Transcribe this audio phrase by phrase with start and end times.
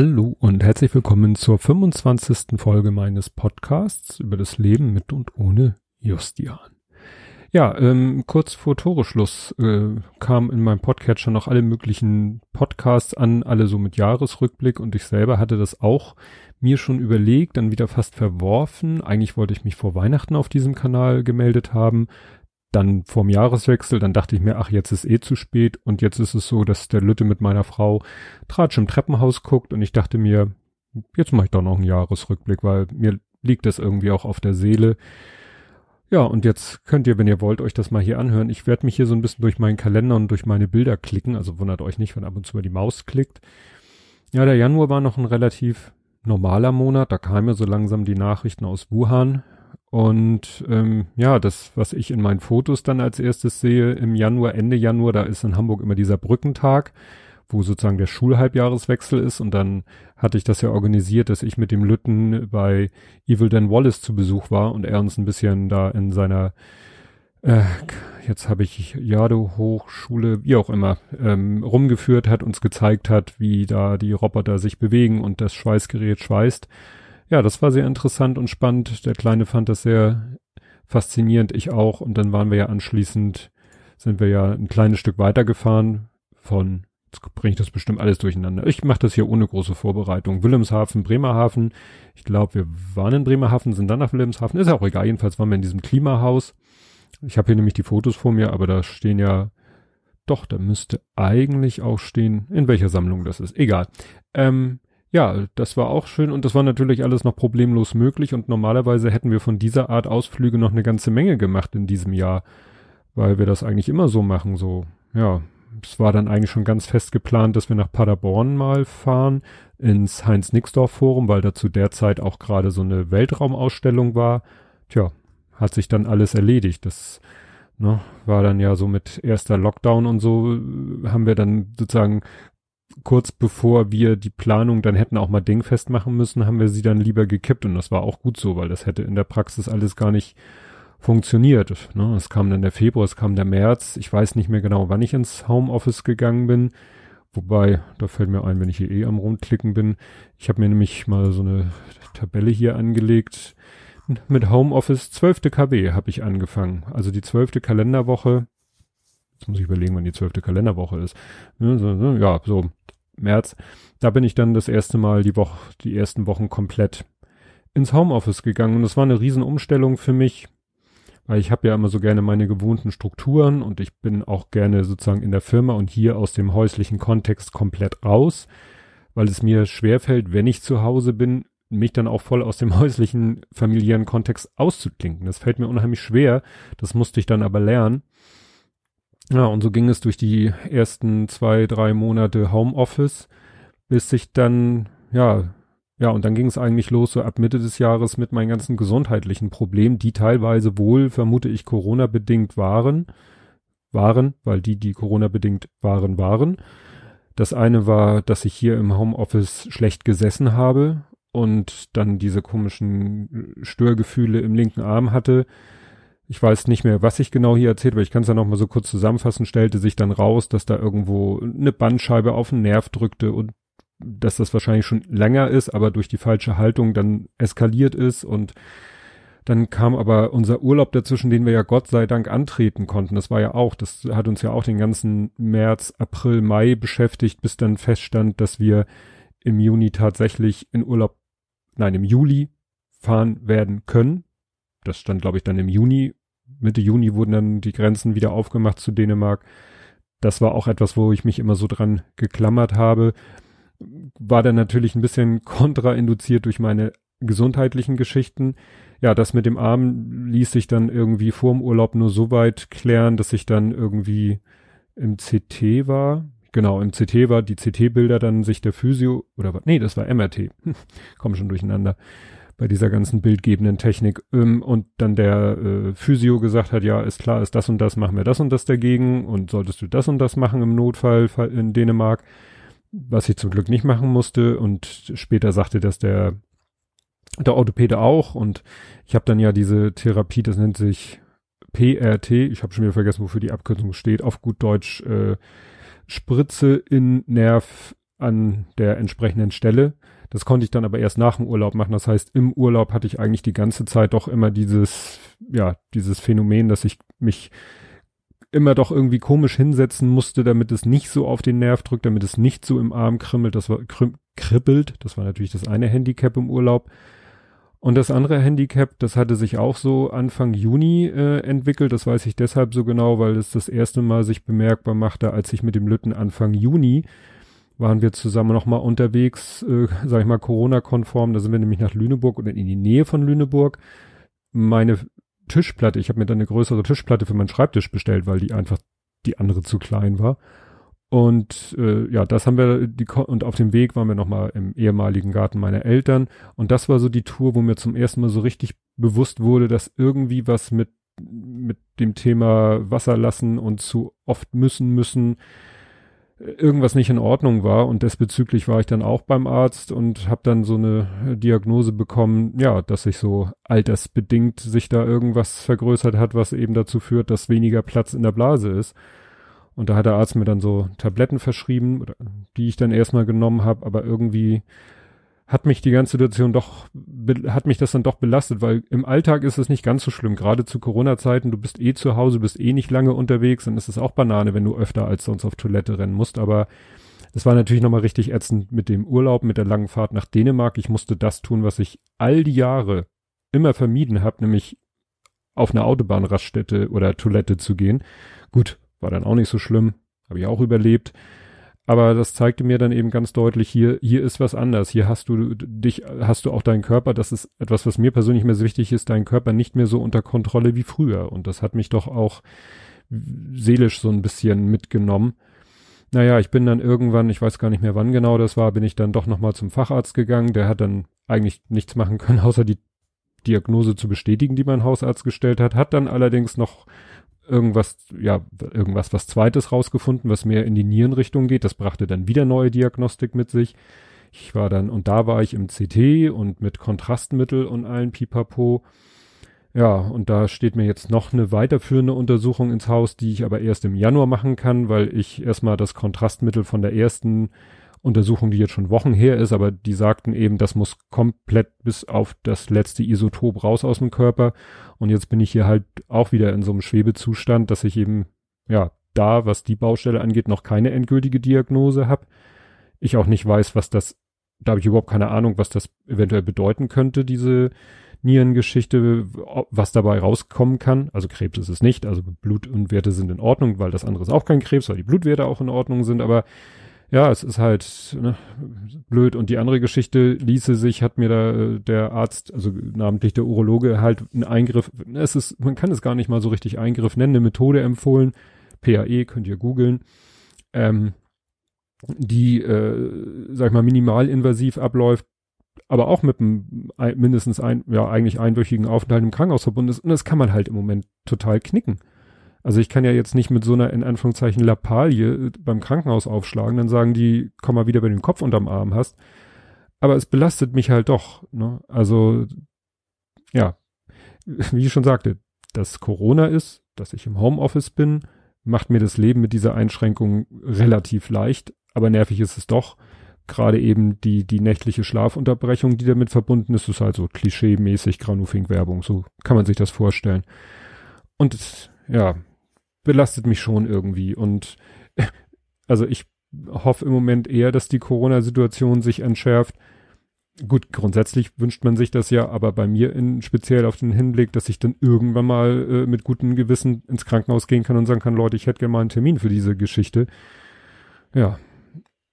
[0.00, 2.58] Hallo und herzlich willkommen zur 25.
[2.58, 6.58] Folge meines Podcasts über das Leben mit und ohne Justian.
[7.52, 13.42] Ja, ähm, kurz vor Toreschluss äh, kam in meinem Podcatcher noch alle möglichen Podcasts an,
[13.42, 16.16] alle so mit Jahresrückblick und ich selber hatte das auch
[16.60, 19.02] mir schon überlegt, dann wieder fast verworfen.
[19.02, 22.08] Eigentlich wollte ich mich vor Weihnachten auf diesem Kanal gemeldet haben,
[22.72, 26.18] dann vorm Jahreswechsel, dann dachte ich mir, ach, jetzt ist eh zu spät und jetzt
[26.18, 28.02] ist es so, dass der Lütte mit meiner Frau
[28.48, 30.52] Tratsch im Treppenhaus guckt und ich dachte mir,
[31.16, 34.54] jetzt mache ich doch noch einen Jahresrückblick, weil mir liegt das irgendwie auch auf der
[34.54, 34.96] Seele.
[36.10, 38.50] Ja, und jetzt könnt ihr, wenn ihr wollt, euch das mal hier anhören.
[38.50, 41.36] Ich werde mich hier so ein bisschen durch meinen Kalender und durch meine Bilder klicken,
[41.36, 43.40] also wundert euch nicht, wenn ab und zu mal die Maus klickt.
[44.32, 45.92] Ja, der Januar war noch ein relativ
[46.24, 49.42] normaler Monat, da kamen ja so langsam die Nachrichten aus Wuhan,
[49.90, 54.54] und ähm, ja, das, was ich in meinen Fotos dann als erstes sehe, im Januar,
[54.54, 56.92] Ende Januar, da ist in Hamburg immer dieser Brückentag,
[57.48, 59.40] wo sozusagen der Schulhalbjahreswechsel ist.
[59.40, 59.82] Und dann
[60.16, 62.90] hatte ich das ja organisiert, dass ich mit dem Lütten bei
[63.26, 66.52] Evil Dan Wallace zu Besuch war und er uns ein bisschen da in seiner
[67.42, 67.62] äh,
[68.28, 73.66] jetzt habe ich Jado Hochschule, wie auch immer, ähm, rumgeführt hat, uns gezeigt hat, wie
[73.66, 76.68] da die Roboter sich bewegen und das Schweißgerät schweißt.
[77.30, 79.06] Ja, das war sehr interessant und spannend.
[79.06, 80.36] Der Kleine fand das sehr
[80.84, 82.00] faszinierend, ich auch.
[82.00, 83.52] Und dann waren wir ja anschließend,
[83.96, 88.66] sind wir ja ein kleines Stück weitergefahren von, jetzt bringe ich das bestimmt alles durcheinander.
[88.66, 90.42] Ich mache das hier ohne große Vorbereitung.
[90.42, 91.72] Wilhelmshaven, Bremerhaven.
[92.16, 94.58] Ich glaube, wir waren in Bremerhaven, sind dann nach Wilhelmshaven.
[94.58, 95.06] Ist auch egal.
[95.06, 96.54] Jedenfalls waren wir in diesem Klimahaus.
[97.22, 99.50] Ich habe hier nämlich die Fotos vor mir, aber da stehen ja,
[100.26, 103.56] doch, da müsste eigentlich auch stehen, in welcher Sammlung das ist.
[103.56, 103.86] Egal.
[104.34, 104.80] Ähm,
[105.12, 109.10] ja, das war auch schön und das war natürlich alles noch problemlos möglich und normalerweise
[109.10, 112.44] hätten wir von dieser Art Ausflüge noch eine ganze Menge gemacht in diesem Jahr,
[113.14, 115.40] weil wir das eigentlich immer so machen, so, ja.
[115.84, 119.42] Es war dann eigentlich schon ganz fest geplant, dass wir nach Paderborn mal fahren,
[119.78, 124.42] ins Heinz-Nixdorf-Forum, weil da zu der Zeit auch gerade so eine Weltraumausstellung war.
[124.88, 125.12] Tja,
[125.54, 126.84] hat sich dann alles erledigt.
[126.86, 127.20] Das
[127.78, 130.58] ne, war dann ja so mit erster Lockdown und so,
[131.06, 132.22] haben wir dann sozusagen
[133.04, 136.82] kurz bevor wir die Planung dann hätten auch mal dingfest machen müssen, haben wir sie
[136.82, 139.68] dann lieber gekippt und das war auch gut so, weil das hätte in der Praxis
[139.68, 140.36] alles gar nicht
[140.98, 141.72] funktioniert.
[141.94, 142.14] Ne?
[142.14, 143.96] Es kam dann der Februar, es kam der März.
[143.96, 146.70] Ich weiß nicht mehr genau, wann ich ins Homeoffice gegangen bin.
[147.32, 149.96] Wobei, da fällt mir ein, wenn ich hier eh am rumklicken bin.
[150.36, 151.70] Ich habe mir nämlich mal so eine
[152.12, 153.54] Tabelle hier angelegt.
[154.28, 155.42] Mit Homeoffice 12.
[155.52, 156.84] KW habe ich angefangen.
[156.92, 158.48] Also die zwölfte Kalenderwoche.
[159.38, 161.16] Jetzt muss ich überlegen, wann die zwölfte Kalenderwoche ist.
[161.60, 162.70] Ja, so
[163.22, 163.56] März,
[164.00, 167.04] da bin ich dann das erste Mal die Woche, die ersten Wochen komplett
[167.74, 170.48] ins Homeoffice gegangen und das war eine Riesenumstellung für mich,
[171.26, 174.84] weil ich habe ja immer so gerne meine gewohnten Strukturen und ich bin auch gerne
[174.84, 178.48] sozusagen in der Firma und hier aus dem häuslichen Kontext komplett raus,
[179.14, 182.78] weil es mir schwerfällt, wenn ich zu Hause bin, mich dann auch voll aus dem
[182.80, 185.26] häuslichen familiären Kontext auszuklinken.
[185.26, 186.42] Das fällt mir unheimlich schwer,
[186.76, 188.02] das musste ich dann aber lernen.
[189.32, 193.28] Ja, und so ging es durch die ersten zwei, drei Monate Homeoffice,
[193.88, 195.54] bis sich dann, ja,
[195.98, 198.76] ja, und dann ging es eigentlich los, so ab Mitte des Jahres mit meinen ganzen
[198.76, 203.06] gesundheitlichen Problemen, die teilweise wohl, vermute ich, Corona-bedingt waren,
[203.92, 206.56] waren, weil die, die Corona-bedingt waren, waren.
[207.36, 211.02] Das eine war, dass ich hier im Homeoffice schlecht gesessen habe
[211.32, 215.46] und dann diese komischen Störgefühle im linken Arm hatte
[216.30, 218.46] ich weiß nicht mehr, was ich genau hier erzählt, aber ich kann es ja noch
[218.46, 222.62] mal so kurz zusammenfassen, stellte sich dann raus, dass da irgendwo eine Bandscheibe auf den
[222.62, 223.50] Nerv drückte und
[223.98, 228.54] dass das wahrscheinlich schon länger ist, aber durch die falsche Haltung dann eskaliert ist und
[229.44, 233.16] dann kam aber unser Urlaub dazwischen, den wir ja Gott sei Dank antreten konnten.
[233.16, 237.42] Das war ja auch, das hat uns ja auch den ganzen März, April, Mai beschäftigt,
[237.42, 238.86] bis dann feststand, dass wir
[239.42, 241.16] im Juni tatsächlich in Urlaub,
[241.74, 242.50] nein, im Juli
[243.00, 244.22] fahren werden können.
[244.84, 246.14] Das stand, glaube ich, dann im Juni
[246.58, 249.44] Mitte Juni wurden dann die Grenzen wieder aufgemacht zu Dänemark.
[250.20, 253.12] Das war auch etwas, wo ich mich immer so dran geklammert habe.
[254.18, 258.54] War dann natürlich ein bisschen kontrainduziert durch meine gesundheitlichen Geschichten.
[259.00, 263.16] Ja, das mit dem Arm ließ sich dann irgendwie vorm Urlaub nur so weit klären,
[263.16, 264.40] dass ich dann irgendwie
[264.96, 266.26] im CT war.
[266.52, 270.50] Genau, im CT war die CT-Bilder dann sich der Physio oder nee, das war MRT.
[271.18, 271.96] Komm schon durcheinander
[272.60, 274.22] bei dieser ganzen bildgebenden Technik.
[274.34, 277.96] Ähm, und dann der äh, Physio gesagt hat, ja, ist klar, ist das und das,
[277.96, 281.30] machen wir das und das dagegen und solltest du das und das machen im Notfall
[281.54, 282.22] in Dänemark,
[282.92, 284.58] was ich zum Glück nicht machen musste.
[284.58, 286.34] Und später sagte das der,
[287.38, 288.34] der Orthopäde auch.
[288.34, 288.62] Und
[289.06, 291.18] ich habe dann ja diese Therapie, das nennt sich
[291.72, 295.36] PRT, ich habe schon wieder vergessen, wofür die Abkürzung steht, auf gut Deutsch äh,
[296.06, 299.94] Spritze in Nerv an der entsprechenden Stelle.
[300.30, 301.92] Das konnte ich dann aber erst nach dem Urlaub machen.
[301.92, 305.18] Das heißt, im Urlaub hatte ich eigentlich die ganze Zeit doch immer dieses,
[305.50, 307.50] ja, dieses Phänomen, dass ich mich
[308.52, 312.24] immer doch irgendwie komisch hinsetzen musste, damit es nicht so auf den Nerv drückt, damit
[312.24, 313.54] es nicht so im Arm kribbelt.
[313.54, 313.80] Das war
[314.36, 314.94] kribbelt.
[315.00, 316.90] Das war natürlich das eine Handicap im Urlaub.
[317.80, 321.92] Und das andere Handicap, das hatte sich auch so Anfang Juni äh, entwickelt.
[321.92, 325.52] Das weiß ich deshalb so genau, weil es das erste Mal sich bemerkbar machte, als
[325.52, 327.04] ich mit dem Lütten Anfang Juni
[327.80, 331.32] waren wir zusammen nochmal unterwegs, äh, sag ich mal, Corona-konform.
[331.32, 333.78] Da sind wir nämlich nach Lüneburg oder in die Nähe von Lüneburg.
[334.52, 334.98] Meine
[335.48, 338.78] Tischplatte, ich habe mir dann eine größere Tischplatte für meinen Schreibtisch bestellt, weil die einfach
[339.26, 340.38] die andere zu klein war.
[341.08, 344.72] Und äh, ja, das haben wir die und auf dem Weg waren wir nochmal im
[344.74, 348.30] ehemaligen Garten meiner Eltern und das war so die Tour, wo mir zum ersten Mal
[348.30, 350.90] so richtig bewusst wurde, dass irgendwie was mit
[351.20, 355.36] mit dem Thema Wasser lassen und zu oft müssen müssen
[356.40, 360.40] irgendwas nicht in Ordnung war und desbezüglich war ich dann auch beim Arzt und habe
[360.42, 366.34] dann so eine Diagnose bekommen, ja, dass sich so altersbedingt sich da irgendwas vergrößert hat,
[366.34, 368.94] was eben dazu führt, dass weniger Platz in der Blase ist.
[369.74, 372.04] Und da hat der Arzt mir dann so Tabletten verschrieben,
[372.56, 374.62] die ich dann erstmal genommen habe, aber irgendwie
[375.50, 376.86] hat mich die ganze Situation doch,
[377.48, 380.36] hat mich das dann doch belastet, weil im Alltag ist es nicht ganz so schlimm.
[380.36, 383.88] Gerade zu Corona-Zeiten, du bist eh zu Hause, bist eh nicht lange unterwegs, dann ist
[383.88, 386.38] es auch Banane, wenn du öfter als sonst auf Toilette rennen musst.
[386.38, 386.68] Aber
[387.32, 390.78] es war natürlich nochmal richtig ätzend mit dem Urlaub, mit der langen Fahrt nach Dänemark.
[390.78, 393.06] Ich musste das tun, was ich all die Jahre
[393.50, 394.78] immer vermieden habe, nämlich
[395.56, 398.04] auf eine Autobahnraststätte oder Toilette zu gehen.
[398.52, 399.94] Gut, war dann auch nicht so schlimm,
[400.28, 401.12] habe ich auch überlebt.
[401.86, 404.90] Aber das zeigte mir dann eben ganz deutlich, hier, hier ist was anders.
[404.90, 407.14] Hier hast du dich, hast du auch deinen Körper.
[407.14, 410.00] Das ist etwas, was mir persönlich mehr so wichtig ist, deinen Körper nicht mehr so
[410.00, 411.32] unter Kontrolle wie früher.
[411.32, 412.42] Und das hat mich doch auch
[413.10, 415.34] seelisch so ein bisschen mitgenommen.
[416.12, 418.82] Naja, ich bin dann irgendwann, ich weiß gar nicht mehr wann genau das war, bin
[418.82, 420.52] ich dann doch nochmal zum Facharzt gegangen.
[420.52, 422.78] Der hat dann eigentlich nichts machen können, außer die
[423.46, 426.86] Diagnose zu bestätigen, die mein Hausarzt gestellt hat, hat dann allerdings noch
[427.50, 428.40] irgendwas, ja,
[428.72, 431.64] irgendwas was zweites rausgefunden, was mehr in die Nierenrichtung geht.
[431.64, 433.74] Das brachte dann wieder neue Diagnostik mit sich.
[434.32, 438.82] Ich war dann, und da war ich im CT und mit Kontrastmittel und allen Pipapo.
[439.72, 443.60] Ja, und da steht mir jetzt noch eine weiterführende Untersuchung ins Haus, die ich aber
[443.60, 447.50] erst im Januar machen kann, weil ich erstmal das Kontrastmittel von der ersten
[448.02, 452.04] Untersuchung, die jetzt schon Wochen her ist, aber die sagten eben, das muss komplett bis
[452.04, 454.54] auf das letzte Isotop raus aus dem Körper.
[454.98, 458.26] Und jetzt bin ich hier halt auch wieder in so einem Schwebezustand, dass ich eben,
[458.68, 462.26] ja, da, was die Baustelle angeht, noch keine endgültige Diagnose habe.
[463.00, 464.16] Ich auch nicht weiß, was das,
[464.60, 467.70] da habe ich überhaupt keine Ahnung, was das eventuell bedeuten könnte, diese
[468.22, 469.26] Nierengeschichte,
[469.70, 471.10] was dabei rauskommen kann.
[471.12, 474.22] Also Krebs ist es nicht, also Blut und Werte sind in Ordnung, weil das andere
[474.22, 476.44] ist auch kein Krebs, weil die Blutwerte auch in Ordnung sind, aber
[477.10, 478.36] ja, es ist halt ne,
[479.08, 479.34] blöd.
[479.34, 483.44] Und die andere Geschichte ließe sich, hat mir da äh, der Arzt, also namentlich der
[483.44, 487.16] Urologe, halt einen Eingriff, es ist, man kann es gar nicht mal so richtig Eingriff
[487.16, 488.32] nennen, eine Methode empfohlen.
[488.80, 490.00] PAE könnt ihr googeln.
[490.72, 491.14] Ähm,
[492.06, 495.26] die, äh, sag ich mal, minimalinvasiv abläuft,
[495.88, 500.00] aber auch mit einem mindestens ein, ja, eigentlich einwöchigen Aufenthalt im Krankenhaus verbunden ist.
[500.00, 501.98] Und das kann man halt im Moment total knicken.
[502.62, 506.26] Also ich kann ja jetzt nicht mit so einer in Anführungszeichen Lappalie äh, beim Krankenhaus
[506.26, 509.16] aufschlagen, dann sagen die, komm mal wieder, wenn du den Kopf unterm Arm hast.
[510.00, 511.44] Aber es belastet mich halt doch.
[511.52, 511.80] Ne?
[511.88, 512.46] Also
[513.52, 513.76] ja,
[514.46, 515.38] wie ich schon sagte,
[515.72, 518.20] dass Corona ist, dass ich im Homeoffice bin,
[518.64, 522.96] macht mir das Leben mit dieser Einschränkung relativ leicht, aber nervig ist es doch.
[523.46, 529.02] Gerade eben die, die nächtliche Schlafunterbrechung, die damit verbunden ist, ist halt so klischee-mäßig Granufink-Werbung,
[529.02, 530.44] so kann man sich das vorstellen.
[531.36, 532.36] Und ja,
[533.04, 534.34] belastet mich schon irgendwie.
[534.34, 534.76] Und
[535.86, 536.26] also ich
[536.68, 539.76] hoffe im Moment eher, dass die Corona-Situation sich entschärft.
[540.66, 544.52] Gut, grundsätzlich wünscht man sich das ja, aber bei mir in speziell auf den Hinblick,
[544.52, 548.20] dass ich dann irgendwann mal äh, mit gutem Gewissen ins Krankenhaus gehen kann und sagen
[548.20, 550.26] kann, Leute, ich hätte gerne mal einen Termin für diese Geschichte.
[551.34, 551.58] Ja.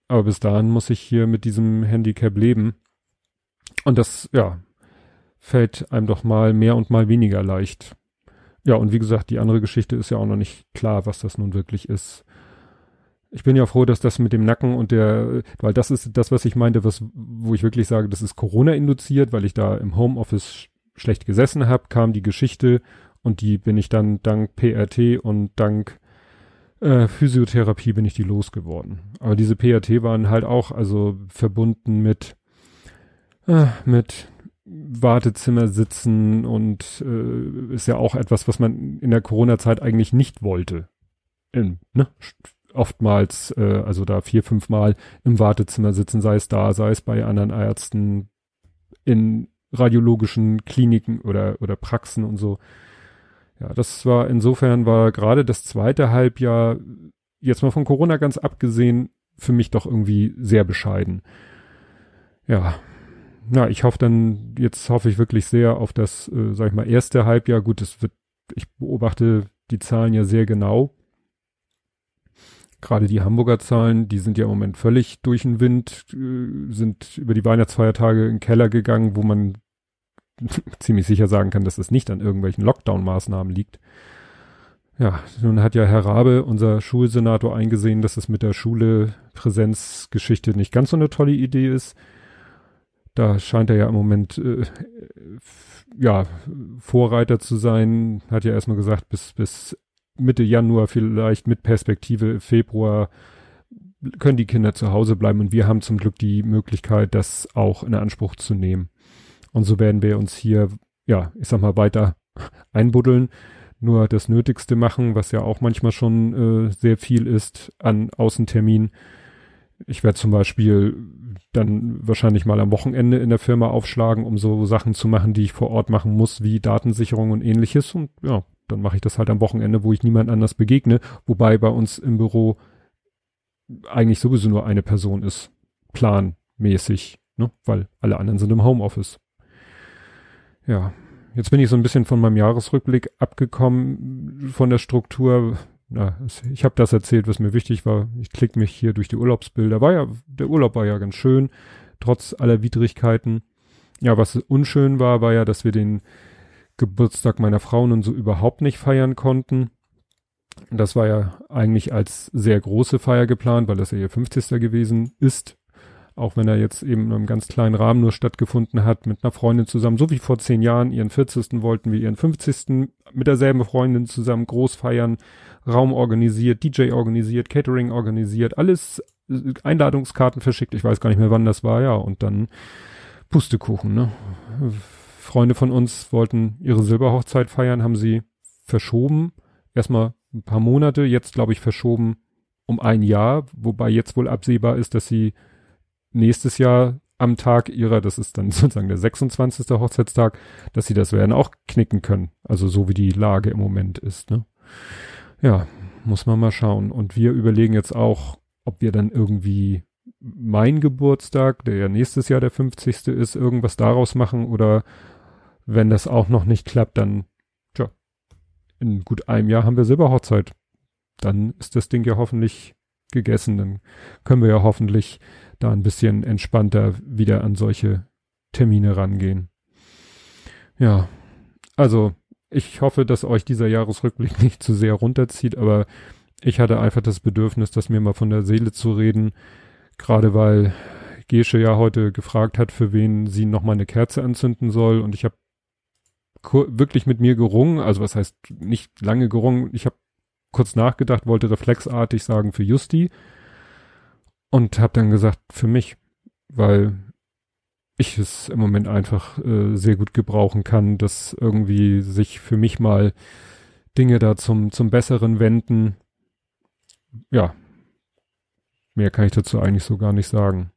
[0.10, 2.76] Aber bis dahin muss ich hier mit diesem Handicap leben.
[3.84, 4.60] Und das, ja,
[5.40, 7.96] fällt einem doch mal mehr und mal weniger leicht.
[8.68, 11.38] Ja, und wie gesagt, die andere Geschichte ist ja auch noch nicht klar, was das
[11.38, 12.26] nun wirklich ist.
[13.32, 16.34] Ich bin ja froh, dass das mit dem Nacken und der, weil das ist das,
[16.34, 19.78] was ich meinte, was, wo ich wirklich sage, das ist Corona induziert, weil ich da
[19.78, 22.82] im Homeoffice schlecht gesessen habe, kam die Geschichte
[23.24, 25.98] und die bin ich dann dank PRT und dank
[26.82, 29.00] äh, Physiotherapie bin ich die losgeworden.
[29.22, 32.36] Aber diese PRT waren halt auch also verbunden mit
[33.48, 34.28] äh, mit
[34.70, 40.44] Wartezimmer sitzen und äh, ist ja auch etwas, was man in der Corona-Zeit eigentlich nicht
[40.44, 40.90] wollte.
[41.54, 42.08] In, ne?
[42.74, 47.02] oftmals, äh, also da vier, fünf Mal im Wartezimmer sitzen, sei es da, sei es
[47.02, 48.30] bei anderen Ärzten,
[49.04, 52.60] in radiologischen Kliniken oder, oder Praxen und so.
[53.60, 56.78] Ja, das war insofern war gerade das zweite Halbjahr,
[57.40, 61.22] jetzt mal von Corona ganz abgesehen, für mich doch irgendwie sehr bescheiden.
[62.48, 62.76] Ja,
[63.52, 66.88] ja, ich hoffe dann, jetzt hoffe ich wirklich sehr auf das, äh, sag ich mal,
[66.90, 67.62] erste Halbjahr.
[67.62, 68.12] Gut, es wird,
[68.56, 70.94] ich beobachte die Zahlen ja sehr genau.
[72.80, 77.18] Gerade die Hamburger Zahlen, die sind ja im Moment völlig durch den Wind, äh, sind
[77.18, 79.58] über die Weihnachtsfeiertage in den Keller gegangen, wo man
[80.80, 83.80] ziemlich sicher sagen kann, dass es nicht an irgendwelchen Lockdown-Maßnahmen liegt.
[85.00, 90.58] Ja, nun hat ja Herr Rabe, unser Schulsenator, eingesehen, dass es mit der Schule Präsenzgeschichte
[90.58, 91.96] nicht ganz so eine tolle Idee ist.
[93.18, 94.62] Da scheint er ja im Moment äh,
[95.98, 96.26] ja
[96.78, 98.22] Vorreiter zu sein.
[98.30, 99.76] Hat ja erstmal gesagt, bis bis
[100.20, 103.10] Mitte Januar vielleicht mit Perspektive Februar
[104.20, 107.84] können die Kinder zu Hause bleiben und wir haben zum Glück die Möglichkeit, das auch
[107.84, 108.90] in Anspruch zu nehmen.
[109.52, 110.70] Und so werden wir uns hier,
[111.08, 112.16] ja, ich sag mal, weiter
[112.72, 113.30] einbuddeln,
[113.80, 118.92] nur das Nötigste machen, was ja auch manchmal schon äh, sehr viel ist an Außentermin.
[119.86, 120.98] Ich werde zum Beispiel
[121.54, 125.44] dann wahrscheinlich mal am Wochenende in der Firma aufschlagen, um so Sachen zu machen, die
[125.44, 127.94] ich vor Ort machen muss, wie Datensicherung und ähnliches.
[127.94, 131.00] Und ja, dann mache ich das halt am Wochenende, wo ich niemand anders begegne.
[131.26, 132.58] Wobei bei uns im Büro
[133.90, 135.52] eigentlich sowieso nur eine Person ist,
[135.94, 137.52] planmäßig, ne?
[137.66, 139.20] weil alle anderen sind im Homeoffice.
[140.66, 140.94] Ja,
[141.36, 145.58] jetzt bin ich so ein bisschen von meinem Jahresrückblick abgekommen von der Struktur.
[145.90, 146.18] Na,
[146.52, 148.10] ich habe das erzählt, was mir wichtig war.
[148.20, 149.80] Ich klicke mich hier durch die Urlaubsbilder.
[149.80, 151.50] War ja, der Urlaub war ja ganz schön,
[152.00, 153.44] trotz aller Widrigkeiten.
[154.02, 156.02] Ja, was unschön war, war ja, dass wir den
[156.76, 159.72] Geburtstag meiner Frau nun so überhaupt nicht feiern konnten.
[160.72, 164.60] Das war ja eigentlich als sehr große Feier geplant, weil das ja ihr 50.
[164.60, 165.57] gewesen ist
[166.18, 169.32] auch wenn er jetzt eben in einem ganz kleinen Rahmen nur stattgefunden hat, mit einer
[169.32, 171.62] Freundin zusammen, so wie vor zehn Jahren, ihren 40.
[171.62, 172.90] wollten wir ihren 50.
[173.14, 175.18] mit derselben Freundin zusammen groß feiern,
[175.68, 179.04] Raum organisiert, DJ organisiert, Catering organisiert, alles
[179.64, 182.48] Einladungskarten verschickt, ich weiß gar nicht mehr wann das war, ja, und dann
[183.30, 184.12] Pustekuchen, ne?
[185.20, 188.24] Freunde von uns wollten ihre Silberhochzeit feiern, haben sie
[188.64, 189.34] verschoben,
[189.76, 192.18] erstmal ein paar Monate, jetzt glaube ich verschoben
[192.66, 195.34] um ein Jahr, wobei jetzt wohl absehbar ist, dass sie
[196.18, 199.70] nächstes Jahr am Tag ihrer, das ist dann sozusagen der 26.
[199.70, 200.38] Hochzeitstag,
[200.74, 202.32] dass sie das werden auch knicken können.
[202.44, 204.46] Also so wie die Lage im Moment ist, ne?
[205.42, 205.68] Ja,
[206.04, 206.92] muss man mal schauen.
[206.92, 209.84] Und wir überlegen jetzt auch, ob wir dann irgendwie
[210.20, 213.08] mein Geburtstag, der ja nächstes Jahr der 50.
[213.08, 214.84] ist, irgendwas daraus machen oder
[215.66, 217.26] wenn das auch noch nicht klappt, dann,
[217.74, 217.92] tja,
[218.80, 220.54] in gut einem Jahr haben wir Silberhochzeit.
[221.18, 222.74] Dann ist das Ding ja hoffentlich
[223.12, 223.58] gegessen.
[223.58, 223.80] Dann
[224.24, 225.20] können wir ja hoffentlich
[225.60, 228.06] da ein bisschen entspannter wieder an solche
[228.52, 229.50] Termine rangehen.
[230.78, 231.08] Ja,
[231.76, 232.14] also
[232.50, 235.86] ich hoffe, dass euch dieser Jahresrückblick nicht zu sehr runterzieht, aber
[236.42, 239.32] ich hatte einfach das Bedürfnis, das mir mal von der Seele zu reden,
[239.98, 240.74] gerade weil
[241.28, 245.14] Gesche ja heute gefragt hat, für wen sie noch mal eine Kerze anzünden soll und
[245.14, 245.36] ich habe
[246.52, 249.96] wirklich mit mir gerungen, also was heißt nicht lange gerungen, ich habe
[250.52, 253.10] kurz nachgedacht, wollte reflexartig sagen für Justi,
[254.50, 255.98] und habe dann gesagt, für mich,
[256.48, 256.98] weil
[257.98, 262.80] ich es im Moment einfach äh, sehr gut gebrauchen kann, dass irgendwie sich für mich
[262.80, 263.14] mal
[263.98, 265.98] Dinge da zum, zum Besseren wenden.
[267.32, 267.56] Ja,
[268.94, 270.72] mehr kann ich dazu eigentlich so gar nicht sagen.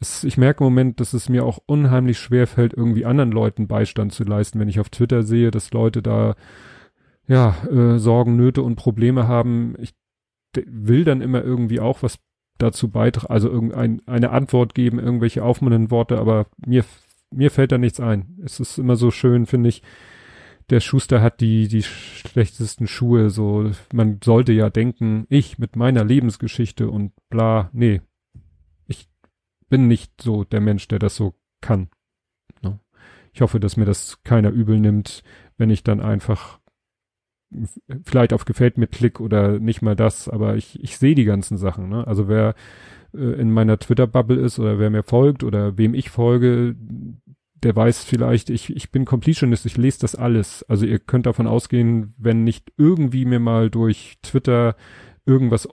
[0.00, 3.68] Es, ich merke im Moment, dass es mir auch unheimlich schwer fällt, irgendwie anderen Leuten
[3.68, 6.34] Beistand zu leisten, wenn ich auf Twitter sehe, dass Leute da
[7.26, 9.74] ja äh, Sorgen, Nöte und Probleme haben.
[9.78, 9.94] Ich
[10.54, 12.18] will dann immer irgendwie auch was
[12.58, 16.84] dazu beitragen, also irgendeine eine Antwort geben, irgendwelche aufmunternden Worte, aber mir,
[17.32, 18.38] mir fällt da nichts ein.
[18.44, 19.82] Es ist immer so schön, finde ich,
[20.70, 26.04] der Schuster hat die, die schlechtesten Schuhe, so, man sollte ja denken, ich mit meiner
[26.04, 28.00] Lebensgeschichte und bla, nee.
[28.86, 29.08] Ich
[29.68, 31.88] bin nicht so der Mensch, der das so kann.
[32.62, 32.78] Ne?
[33.32, 35.22] Ich hoffe, dass mir das keiner übel nimmt,
[35.56, 36.60] wenn ich dann einfach
[38.04, 41.56] vielleicht auf gefällt mir Klick oder nicht mal das, aber ich, ich sehe die ganzen
[41.56, 41.88] Sachen.
[41.88, 42.06] Ne?
[42.06, 42.54] Also wer
[43.14, 46.74] äh, in meiner Twitter-Bubble ist oder wer mir folgt oder wem ich folge,
[47.62, 50.64] der weiß vielleicht, ich, ich bin Completionist, ich lese das alles.
[50.68, 54.76] Also ihr könnt davon ausgehen, wenn nicht irgendwie mir mal durch Twitter
[55.26, 55.68] irgendwas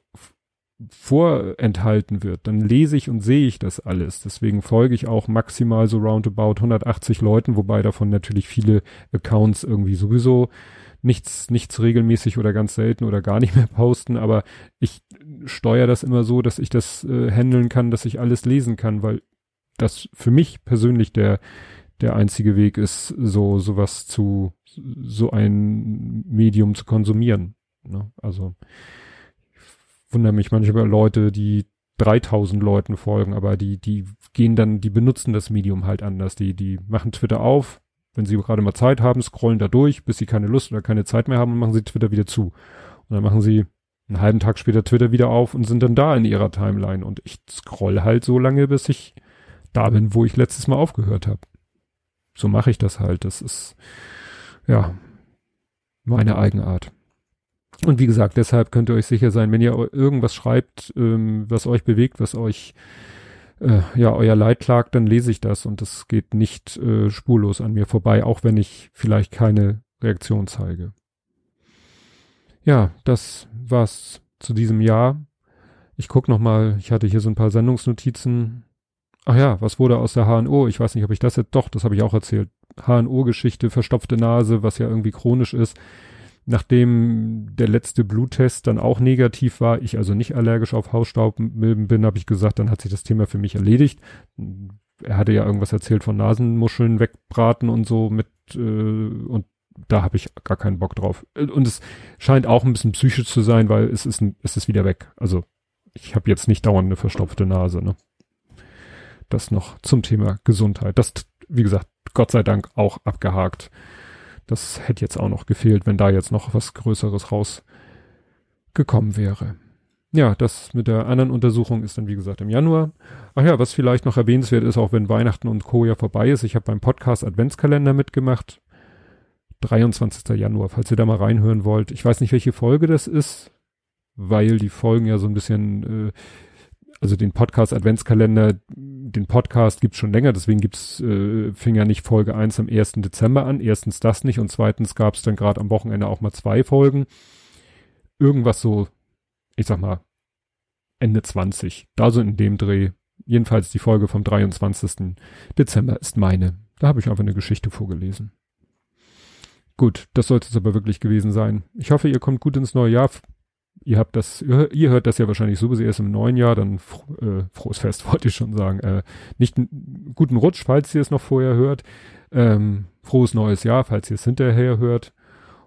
[0.89, 4.21] vorenthalten wird, dann lese ich und sehe ich das alles.
[4.21, 8.81] Deswegen folge ich auch maximal so roundabout 180 Leuten, wobei davon natürlich viele
[9.11, 10.49] Accounts irgendwie sowieso
[11.01, 14.43] nichts, nichts regelmäßig oder ganz selten oder gar nicht mehr posten, aber
[14.79, 15.01] ich
[15.45, 19.01] steuere das immer so, dass ich das äh, handeln kann, dass ich alles lesen kann,
[19.03, 19.21] weil
[19.77, 21.39] das für mich persönlich der,
[22.01, 27.55] der einzige Weg ist, so, sowas zu, so ein Medium zu konsumieren.
[27.83, 28.11] Ne?
[28.21, 28.55] Also,
[29.53, 31.65] ich wundere mich manchmal Leute, die
[31.97, 36.35] 3000 Leuten folgen, aber die, die gehen dann, die benutzen das Medium halt anders.
[36.35, 37.81] Die, die machen Twitter auf,
[38.19, 41.05] wenn sie gerade mal Zeit haben, scrollen da durch, bis sie keine Lust oder keine
[41.05, 42.51] Zeit mehr haben und machen sie Twitter wieder zu.
[43.07, 43.65] Und dann machen sie
[44.09, 47.05] einen halben Tag später Twitter wieder auf und sind dann da in ihrer Timeline.
[47.05, 49.15] Und ich scroll halt so lange, bis ich
[49.71, 51.39] da bin, wo ich letztes Mal aufgehört habe.
[52.35, 53.23] So mache ich das halt.
[53.23, 53.77] Das ist,
[54.67, 54.95] ja,
[56.03, 56.91] meine Eigenart.
[57.85, 61.67] Und wie gesagt, deshalb könnt ihr euch sicher sein, wenn ihr irgendwas schreibt, ähm, was
[61.67, 62.73] euch bewegt, was euch
[63.59, 67.61] äh, ja euer Leid klagt, dann lese ich das und das geht nicht äh, spurlos
[67.61, 70.93] an mir vorbei, auch wenn ich vielleicht keine Reaktion zeige.
[72.63, 75.21] Ja, das war's zu diesem Jahr.
[75.97, 78.63] Ich guck noch mal, ich hatte hier so ein paar Sendungsnotizen.
[79.25, 80.67] Ach ja, was wurde aus der HNO?
[80.67, 82.49] Ich weiß nicht, ob ich das jetzt, doch, das habe ich auch erzählt.
[82.85, 85.77] HNO-Geschichte, verstopfte Nase, was ja irgendwie chronisch ist.
[86.45, 92.05] Nachdem der letzte Bluttest dann auch negativ war, ich also nicht allergisch auf Hausstaubmilben bin,
[92.05, 93.99] habe ich gesagt, dann hat sich das Thema für mich erledigt.
[95.03, 99.45] Er hatte ja irgendwas erzählt von Nasenmuscheln wegbraten und so mit äh, und
[99.87, 101.25] da habe ich gar keinen Bock drauf.
[101.35, 101.79] Und es
[102.17, 105.11] scheint auch ein bisschen psychisch zu sein, weil es ist, es ist wieder weg.
[105.15, 105.45] Also
[105.93, 107.81] ich habe jetzt nicht dauernd eine verstopfte Nase.
[107.81, 107.95] Ne?
[109.29, 110.97] Das noch zum Thema Gesundheit.
[110.97, 111.13] Das,
[111.47, 113.71] wie gesagt, Gott sei Dank auch abgehakt.
[114.49, 119.57] Das hätte jetzt auch noch gefehlt, wenn da jetzt noch was Größeres rausgekommen wäre.
[120.11, 122.91] Ja, das mit der anderen Untersuchung ist dann wie gesagt im Januar.
[123.35, 125.85] Ach ja, was vielleicht noch erwähnenswert ist, auch wenn Weihnachten und Co.
[125.85, 126.43] ja vorbei ist.
[126.43, 128.59] Ich habe beim Podcast Adventskalender mitgemacht.
[129.61, 130.35] 23.
[130.35, 131.91] Januar, falls ihr da mal reinhören wollt.
[131.91, 133.51] Ich weiß nicht, welche Folge das ist,
[134.15, 136.11] weil die Folgen ja so ein bisschen äh,
[137.01, 142.05] also den Podcast Adventskalender, den Podcast gibt's schon länger, deswegen gibt's, äh, fing ja nicht
[142.05, 142.93] Folge 1 am 1.
[142.97, 143.61] Dezember an.
[143.61, 147.05] Erstens das nicht und zweitens gab's dann gerade am Wochenende auch mal zwei Folgen.
[148.19, 148.87] Irgendwas so,
[149.55, 150.01] ich sag mal,
[150.99, 151.87] Ende 20.
[151.95, 152.91] Da so in dem Dreh.
[153.25, 155.15] Jedenfalls die Folge vom 23.
[155.57, 156.57] Dezember ist meine.
[156.79, 158.31] Da habe ich einfach eine Geschichte vorgelesen.
[159.77, 161.63] Gut, das sollte es aber wirklich gewesen sein.
[161.73, 163.09] Ich hoffe, ihr kommt gut ins neue Jahr
[163.89, 167.43] ihr habt das, ihr, hört das ja wahrscheinlich sowieso erst im neuen Jahr, dann äh,
[167.51, 168.79] frohes Fest wollte ich schon sagen.
[168.81, 169.01] Äh,
[169.39, 171.81] nicht einen guten Rutsch, falls ihr es noch vorher hört.
[172.31, 175.11] Ähm, frohes neues Jahr, falls ihr es hinterher hört.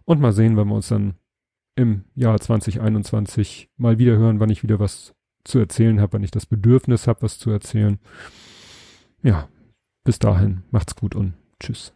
[0.05, 1.15] Und mal sehen, wenn wir uns dann
[1.75, 6.31] im Jahr 2021 mal wieder hören, wann ich wieder was zu erzählen habe, wann ich
[6.31, 7.99] das Bedürfnis habe, was zu erzählen.
[9.25, 9.49] Ja,
[10.05, 11.93] bis dahin, macht's gut und tschüss.